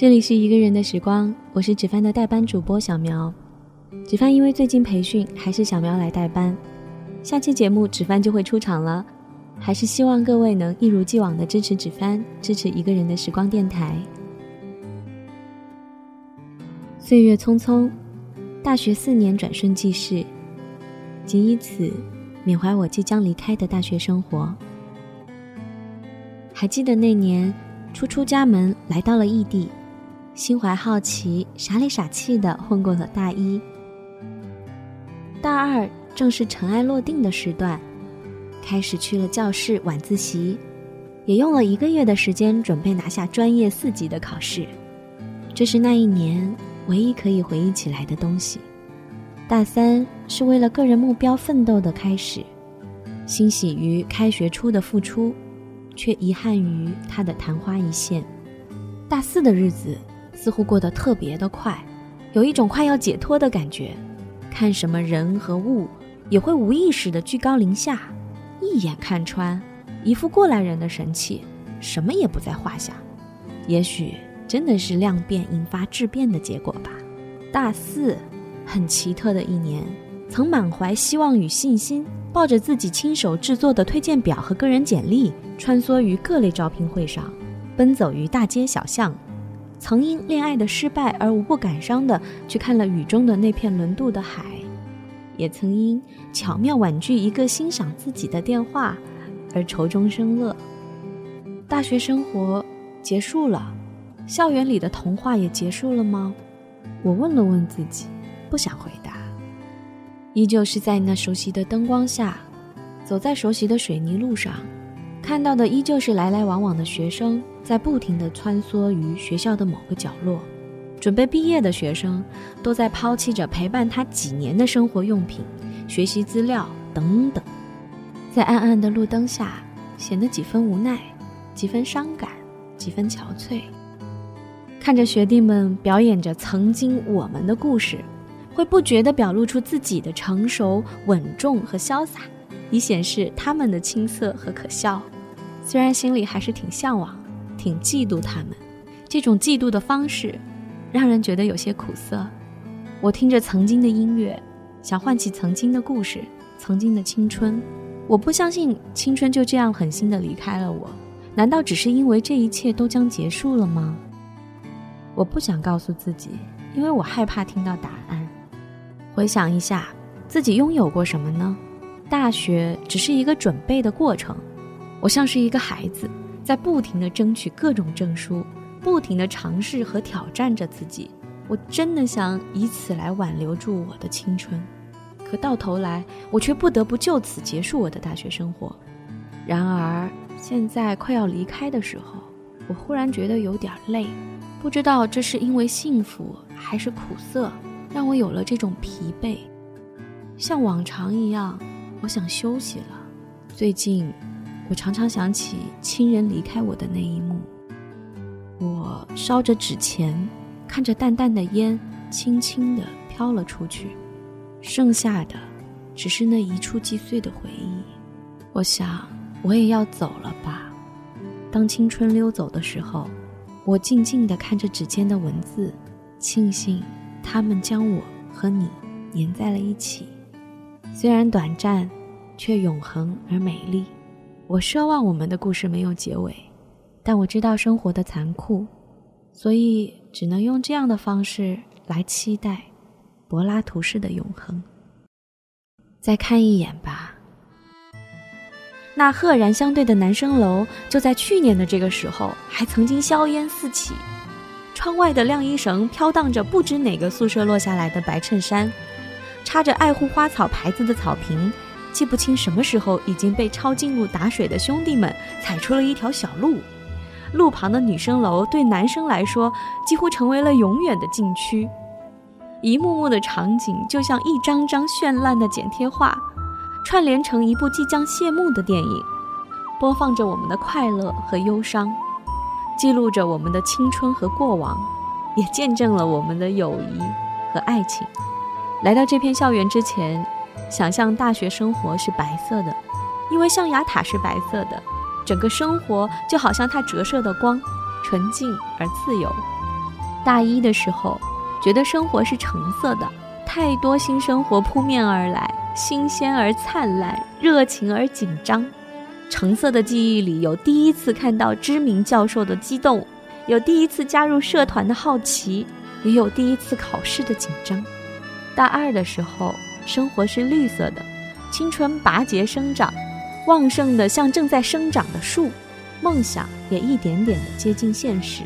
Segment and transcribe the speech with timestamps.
[0.00, 3.30] 这里是一个人的时光，我是纸帆的代班主播小苗。
[4.06, 6.56] 纸帆因为最近培训，还是小苗来代班。
[7.22, 9.04] 下期节目纸帆就会出场了，
[9.58, 13.94] 还是希望各位能一如既往的支持纸帆，支持一个人的时光电台。
[16.98, 17.90] 岁月匆匆，
[18.62, 20.24] 大学四年转瞬即逝，
[21.26, 21.92] 仅以此
[22.42, 24.50] 缅怀我即将离开的大学生活。
[26.54, 27.52] 还记得那年
[27.92, 29.68] 初出家门来到了异地。
[30.40, 33.60] 心怀好奇，傻里傻气的混过了大一。
[35.42, 37.78] 大二正是尘埃落定的时段，
[38.62, 40.56] 开始去了教室晚自习，
[41.26, 44.66] 也用了一个月的时间准备拿下专业四级的考试。
[45.52, 48.58] 这是那一年唯一可以回忆起来的东西。
[49.46, 52.42] 大三是为了个人目标奋斗的开始，
[53.26, 55.34] 欣喜于开学初的付出，
[55.94, 58.24] 却遗憾于它的昙花一现。
[59.06, 59.98] 大四的日子。
[60.40, 61.78] 似乎过得特别的快，
[62.32, 63.90] 有一种快要解脱的感觉。
[64.50, 65.86] 看什么人和物，
[66.30, 68.00] 也会无意识的居高临下，
[68.62, 69.60] 一眼看穿，
[70.02, 71.42] 一副过来人的神气，
[71.78, 72.94] 什么也不在话下。
[73.66, 74.14] 也许
[74.48, 76.90] 真的是量变引发质变的结果吧。
[77.52, 78.16] 大四，
[78.64, 79.84] 很奇特的一年，
[80.30, 87.30] 曾满怀希望与信心，抱着自己亲手制作的推荐表和个人简历，穿梭于各类招聘会上，
[87.76, 89.14] 奔走于大街小巷。
[89.80, 94.44] 曾因恋爱的失败而无不感伤的去看了雨中的那片轮渡的海，
[95.38, 96.00] 也曾因
[96.34, 98.96] 巧妙婉拒一个欣赏自己的电话
[99.54, 100.54] 而愁中生乐。
[101.66, 102.62] 大学生活
[103.00, 103.74] 结束了，
[104.26, 106.34] 校园里的童话也结束了吗？
[107.02, 108.04] 我问了问自己，
[108.50, 109.14] 不想回答。
[110.34, 112.36] 依旧是在那熟悉的灯光下，
[113.02, 114.52] 走在熟悉的水泥路上。
[115.22, 120.40] 看到的依旧是来来往往的学生，在不停地穿梭于学校的某个角落。
[120.98, 122.22] 准备毕业的学生，
[122.62, 125.40] 都在抛弃着陪伴他几年的生活用品、
[125.88, 127.42] 学习资料等等，
[128.34, 129.62] 在暗暗的路灯下，
[129.96, 130.98] 显得几分无奈，
[131.54, 132.30] 几分伤感，
[132.76, 133.62] 几分憔悴。
[134.78, 137.98] 看着学弟们表演着曾经我们的故事，
[138.52, 142.20] 会不觉地表露出自己的成熟、稳重和潇洒。
[142.70, 145.02] 以显示他们的青涩和可笑，
[145.64, 147.18] 虽然心里还是挺向往、
[147.56, 148.48] 挺嫉妒他们。
[149.08, 150.38] 这种嫉妒的方式，
[150.92, 152.26] 让人觉得有些苦涩。
[153.00, 154.40] 我听着曾经的音乐，
[154.82, 156.20] 想唤起曾经的故事、
[156.58, 157.60] 曾经的青春。
[158.06, 160.88] 我不相信青春就这样狠心的离开了我，
[161.34, 163.96] 难道只是因为这一切都将结束了吗？
[165.14, 166.30] 我不想告诉自己，
[166.74, 168.28] 因为我害怕听到答案。
[169.14, 169.88] 回想一下，
[170.28, 171.56] 自己拥有过什么呢？
[172.10, 174.36] 大学只是一个准备的过程，
[175.00, 176.10] 我像是一个孩子，
[176.42, 178.44] 在不停地争取各种证书，
[178.80, 181.08] 不停地尝试和挑战着自己。
[181.46, 184.60] 我真的想以此来挽留住我的青春，
[185.24, 188.74] 可到头来，我却不得不就此结束我的大学生活。
[189.46, 192.20] 然而，现在快要离开的时候，
[192.66, 194.04] 我忽然觉得有点累，
[194.60, 197.52] 不知道这是因为幸福还是苦涩，
[197.94, 199.38] 让我有了这种疲惫，
[200.36, 201.56] 像往常一样。
[202.00, 202.96] 我想休息了。
[203.54, 204.12] 最近，
[204.68, 207.40] 我常常想起亲人离开我的那一幕。
[208.58, 210.16] 我烧着纸钱，
[210.66, 211.78] 看着淡淡的烟
[212.10, 213.88] 轻轻地飘了出去，
[214.60, 215.34] 剩下的
[215.94, 217.82] 只是那一触即碎的回忆。
[218.52, 219.06] 我想，
[219.42, 220.70] 我也要走了吧。
[221.50, 223.08] 当青春溜走的时候，
[223.64, 225.72] 我静静地看着指尖的文字，
[226.18, 226.82] 庆幸
[227.22, 228.68] 他们将我和你
[229.14, 230.06] 粘在了一起。
[230.92, 231.88] 虽然短暂，
[232.36, 233.84] 却永恒而美丽。
[234.46, 236.34] 我奢望我们的故事没有结尾，
[237.02, 238.66] 但我知道生活的残酷，
[239.32, 242.60] 所以只能用这样的方式来期待
[243.28, 244.62] 柏拉图式的永恒。
[246.00, 247.14] 再看一眼吧，
[248.94, 253.94] 那赫然相对的男生楼，就在去年的这个时候，还曾经硝烟四起。
[254.74, 258.70] 窗外的晾衣绳飘荡着不知哪个宿舍落下来的白衬衫。
[259.44, 261.52] 插着爱护花草牌子的草坪，
[261.92, 266.58] 记不清什么时候已经被抄近路打水的兄弟们踩出了一条小路。
[267.32, 269.52] 路旁的女生楼对男生来说
[269.86, 271.68] 几乎成为了永远的禁区。
[272.60, 276.16] 一幕幕的场景就像一张张绚烂的剪贴画，
[276.84, 279.02] 串联成一部即将谢幕的电影，
[279.78, 281.90] 播放着我们的快乐和忧伤，
[282.76, 284.76] 记录着我们的青春和过往，
[285.36, 286.98] 也见证了我们的友谊
[287.54, 288.06] 和爱情。
[288.82, 290.24] 来到这片校园之前，
[290.70, 292.74] 想象大学生活是白色的，
[293.30, 294.82] 因为象牙塔是白色的，
[295.26, 297.60] 整个生活就好像它折射的光，
[298.02, 299.30] 纯净而自由。
[300.24, 301.20] 大一的时候，
[301.62, 303.06] 觉得生活是橙色的，
[303.46, 308.64] 太多新生活扑面而来，新鲜而灿烂，热情而紧张。
[309.28, 313.06] 橙色的记忆里有第一次看到知名教授的激动，
[313.46, 315.66] 有第一次加入社团的好奇，
[316.02, 317.84] 也有第一次考试的紧张。
[318.60, 319.54] 大二的时候，
[319.86, 321.02] 生活是绿色的，
[321.50, 322.92] 青春拔节生长，
[323.46, 325.50] 旺盛的像正在生长的树，
[326.02, 328.42] 梦想也一点点的接近现实。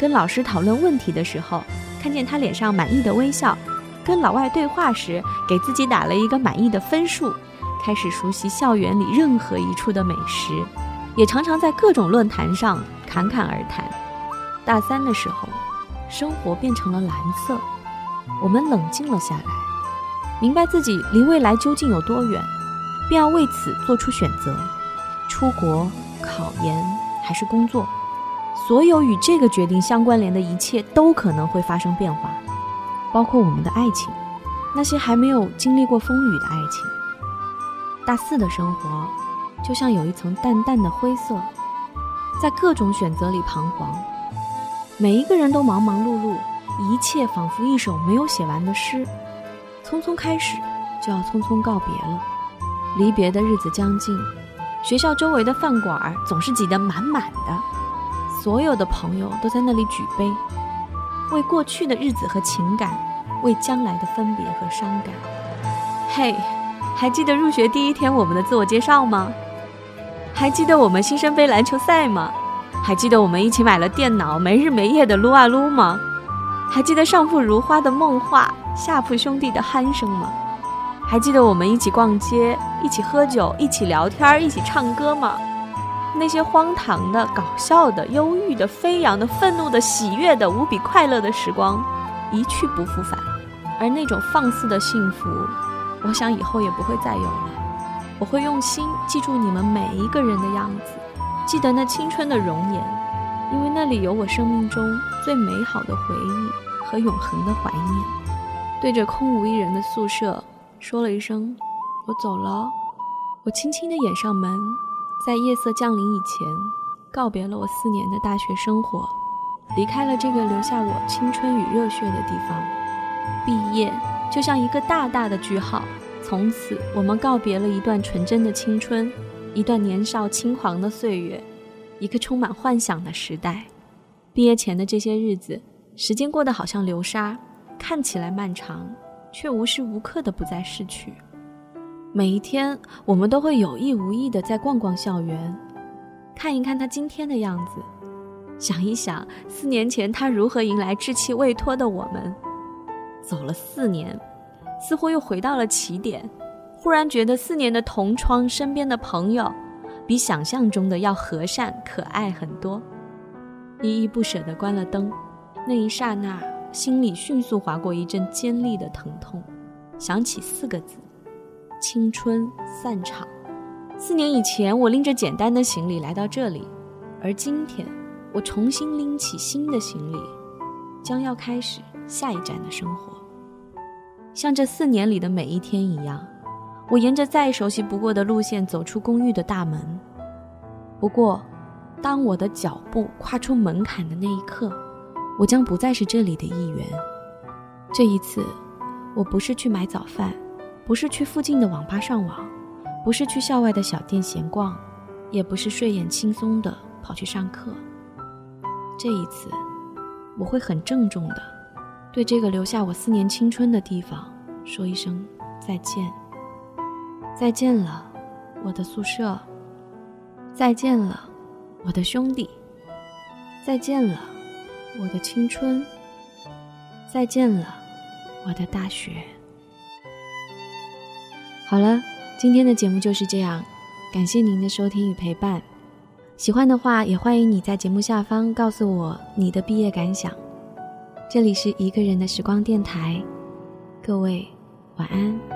[0.00, 1.62] 跟老师讨论问题的时候，
[2.02, 3.56] 看见他脸上满意的微笑；
[4.04, 7.30] 跟老外对话时，给自己打了一个满意的分数；
[7.84, 10.60] 开始熟悉校园里任何一处的美食，
[11.16, 13.88] 也常常在各种论坛上侃侃而谈。
[14.64, 15.48] 大三的时候，
[16.10, 17.10] 生活变成了蓝
[17.46, 17.56] 色，
[18.42, 19.44] 我们冷静了下来，
[20.40, 22.42] 明白自己离未来究竟有多远，
[23.08, 24.56] 便要为此做出选择：
[25.28, 25.90] 出国、
[26.22, 26.84] 考研
[27.24, 27.86] 还是工作。
[28.66, 32.30] 所有与这个决定相关联的一切都可能会发生变化，
[33.12, 34.12] 包括我们的爱情，
[34.74, 36.84] 那些还没有经历过风雨的爱情。
[38.06, 38.88] 大四的生活，
[39.62, 41.40] 就像有一层淡淡的灰色，
[42.42, 43.94] 在各种选择里彷徨。
[44.98, 46.36] 每一个人都忙忙碌碌，
[46.78, 49.06] 一切仿佛一首没有写完的诗，
[49.84, 50.56] 匆匆开始，
[51.04, 52.22] 就要匆匆告别了。
[52.98, 54.16] 离别的日子将近，
[54.82, 57.58] 学校周围的饭馆总是挤得满满的。
[58.42, 60.30] 所有的朋友都在那里举杯，
[61.32, 62.90] 为过去的日子和情感，
[63.42, 65.14] 为将来的分别和伤感。
[66.14, 66.36] 嘿，
[66.94, 69.32] 还记得入学第一天我们的自我介绍吗？
[70.34, 72.30] 还记得我们新生杯篮球赛吗？
[72.84, 75.98] 还记得我们一起买了电脑，没日没夜的撸啊撸吗？
[76.70, 80.28] 还记得上铺如花的梦话，下铺兄弟的鼾声吗？
[81.08, 85.36] 还记得我们一起逛街，一起喝酒，一起聊天，一起唱歌吗？
[86.18, 91.82] 那些荒唐的、搞笑的、忧郁的、飞扬的、愤怒的、喜悦的、无比快乐的时光，
[92.32, 93.18] 一去不复返。
[93.78, 95.28] 而那种放肆的幸福，
[96.02, 97.50] 我想以后也不会再有了。
[98.18, 100.92] 我会用心记住你们每一个人的样子，
[101.46, 102.82] 记得那青春的容颜，
[103.52, 104.82] 因为那里有我生命中
[105.24, 108.04] 最美好的回忆和永恒的怀念。
[108.80, 110.42] 对着空无一人的宿舍，
[110.80, 111.56] 说了一声
[112.06, 112.68] ：“我走了。”
[113.44, 114.58] 我轻轻地掩上门。
[115.26, 116.46] 在夜色降临以前，
[117.12, 119.08] 告别了我四年的大学生活，
[119.76, 122.62] 离开了这个留下我青春与热血的地方。
[123.44, 123.92] 毕业
[124.30, 125.82] 就像一个大大的句号，
[126.22, 129.10] 从此我们告别了一段纯真的青春，
[129.54, 131.42] 一段年少轻狂的岁月，
[131.98, 133.64] 一个充满幻想的时代。
[134.32, 135.60] 毕业前的这些日子，
[135.96, 137.36] 时间过得好像流沙，
[137.78, 138.86] 看起来漫长，
[139.32, 141.12] 却无时无刻的不在逝去。
[142.12, 145.58] 每一天，我们都会有意无意的在逛逛校园，
[146.34, 147.82] 看一看他今天的样子，
[148.58, 152.34] 想一想四年前他如何迎来稚气未脱的我们。
[153.22, 154.18] 走了四年，
[154.80, 156.28] 似乎又回到了起点。
[156.78, 159.52] 忽然觉得四年的同窗身边的朋友，
[160.06, 162.80] 比想象中的要和善可爱很多。
[163.82, 165.10] 依依不舍地关了灯，
[165.66, 166.40] 那一刹那，
[166.72, 169.42] 心里迅速划过一阵尖利的疼痛，
[169.98, 170.96] 想起四个字。
[171.80, 172.50] 青春
[172.82, 173.26] 散场。
[173.98, 176.66] 四年以前，我拎着简单的行李来到这里，
[177.22, 177.86] 而今天，
[178.32, 180.18] 我重新拎起新的行李，
[181.02, 183.12] 将要开始下一站的生活。
[184.32, 186.26] 像这四年里的每一天一样，
[186.88, 189.80] 我沿着再熟悉不过的路线走出公寓的大门。
[191.00, 191.42] 不过，
[192.00, 194.70] 当我的脚步跨出门槛的那一刻，
[195.38, 196.86] 我将不再是这里的一员。
[197.92, 198.44] 这一次，
[199.14, 200.32] 我不是去买早饭。
[200.86, 202.48] 不是去附近的网吧上网，
[203.04, 204.72] 不是去校外的小店闲逛，
[205.32, 207.74] 也不是睡眼惺忪的跑去上课。
[208.96, 209.50] 这一次，
[210.38, 211.42] 我会很郑重的
[212.12, 214.32] 对这个留下我四年青春的地方
[214.64, 215.26] 说一声
[215.58, 216.08] 再见。
[217.38, 218.02] 再见了，
[218.64, 219.38] 我的宿舍。
[220.54, 221.28] 再见了，
[221.84, 222.48] 我的兄弟。
[223.62, 224.18] 再见了，
[224.98, 225.84] 我的青春。
[227.12, 227.74] 再见了，
[228.46, 229.12] 我的大学。
[231.66, 232.00] 好了，
[232.38, 233.62] 今天的节目就是这样，
[234.14, 235.60] 感谢您的收听与陪伴。
[236.38, 240.32] 喜欢的话，也欢迎你在节目下方告诉我你的毕业感想。
[241.28, 243.22] 这里是一个人的时光电台，
[244.02, 244.46] 各位
[244.96, 245.55] 晚安。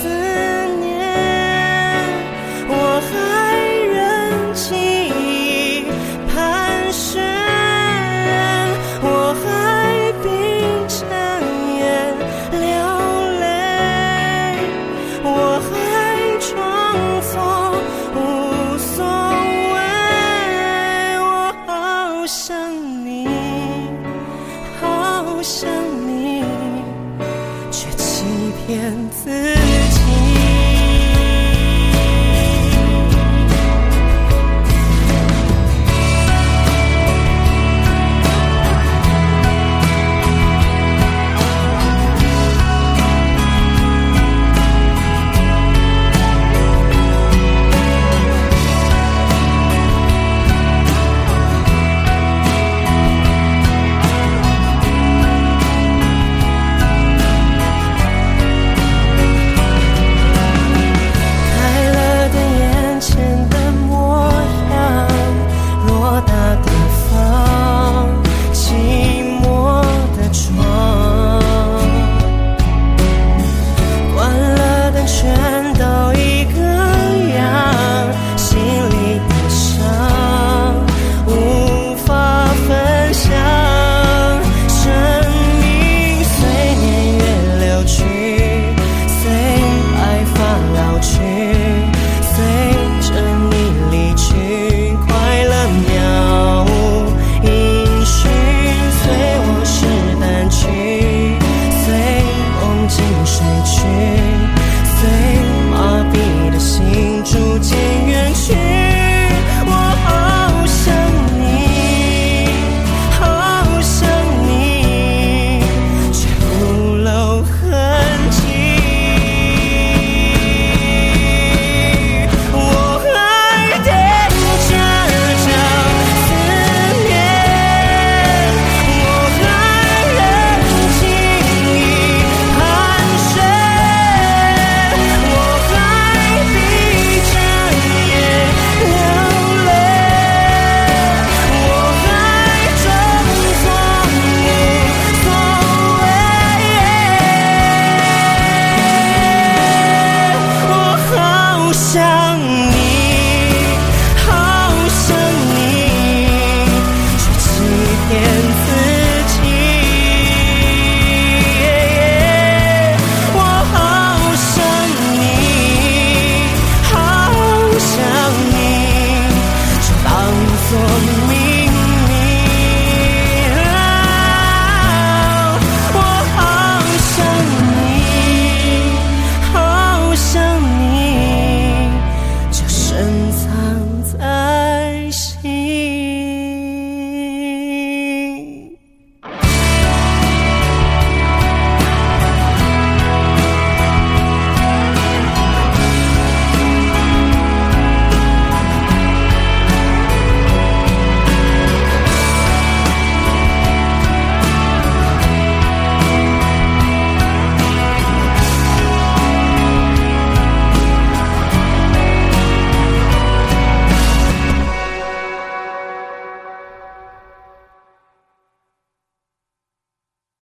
[0.00, 0.08] 思
[0.80, 0.96] 念，
[2.68, 2.72] 我
[3.10, 3.12] 还
[3.92, 3.98] 任
[4.54, 4.64] 记
[5.20, 5.84] 忆
[6.32, 6.34] 盘
[6.90, 7.20] 旋，
[9.02, 9.06] 我
[9.42, 9.44] 还
[10.22, 10.26] 闭
[10.88, 10.98] 着
[11.76, 11.80] 眼
[12.60, 12.64] 流
[13.40, 13.44] 泪，
[15.22, 15.28] 我
[15.68, 15.70] 还
[16.48, 16.50] 装
[17.30, 17.32] 作
[18.16, 18.18] 无
[18.78, 18.88] 所
[19.74, 19.76] 谓。
[21.20, 21.28] 我
[21.66, 21.70] 好
[22.26, 22.48] 想
[23.04, 23.28] 你，
[24.80, 24.82] 好
[25.42, 25.68] 想
[26.06, 26.42] 你，
[27.70, 28.24] 却欺
[28.66, 28.70] 骗
[29.10, 29.59] 自己。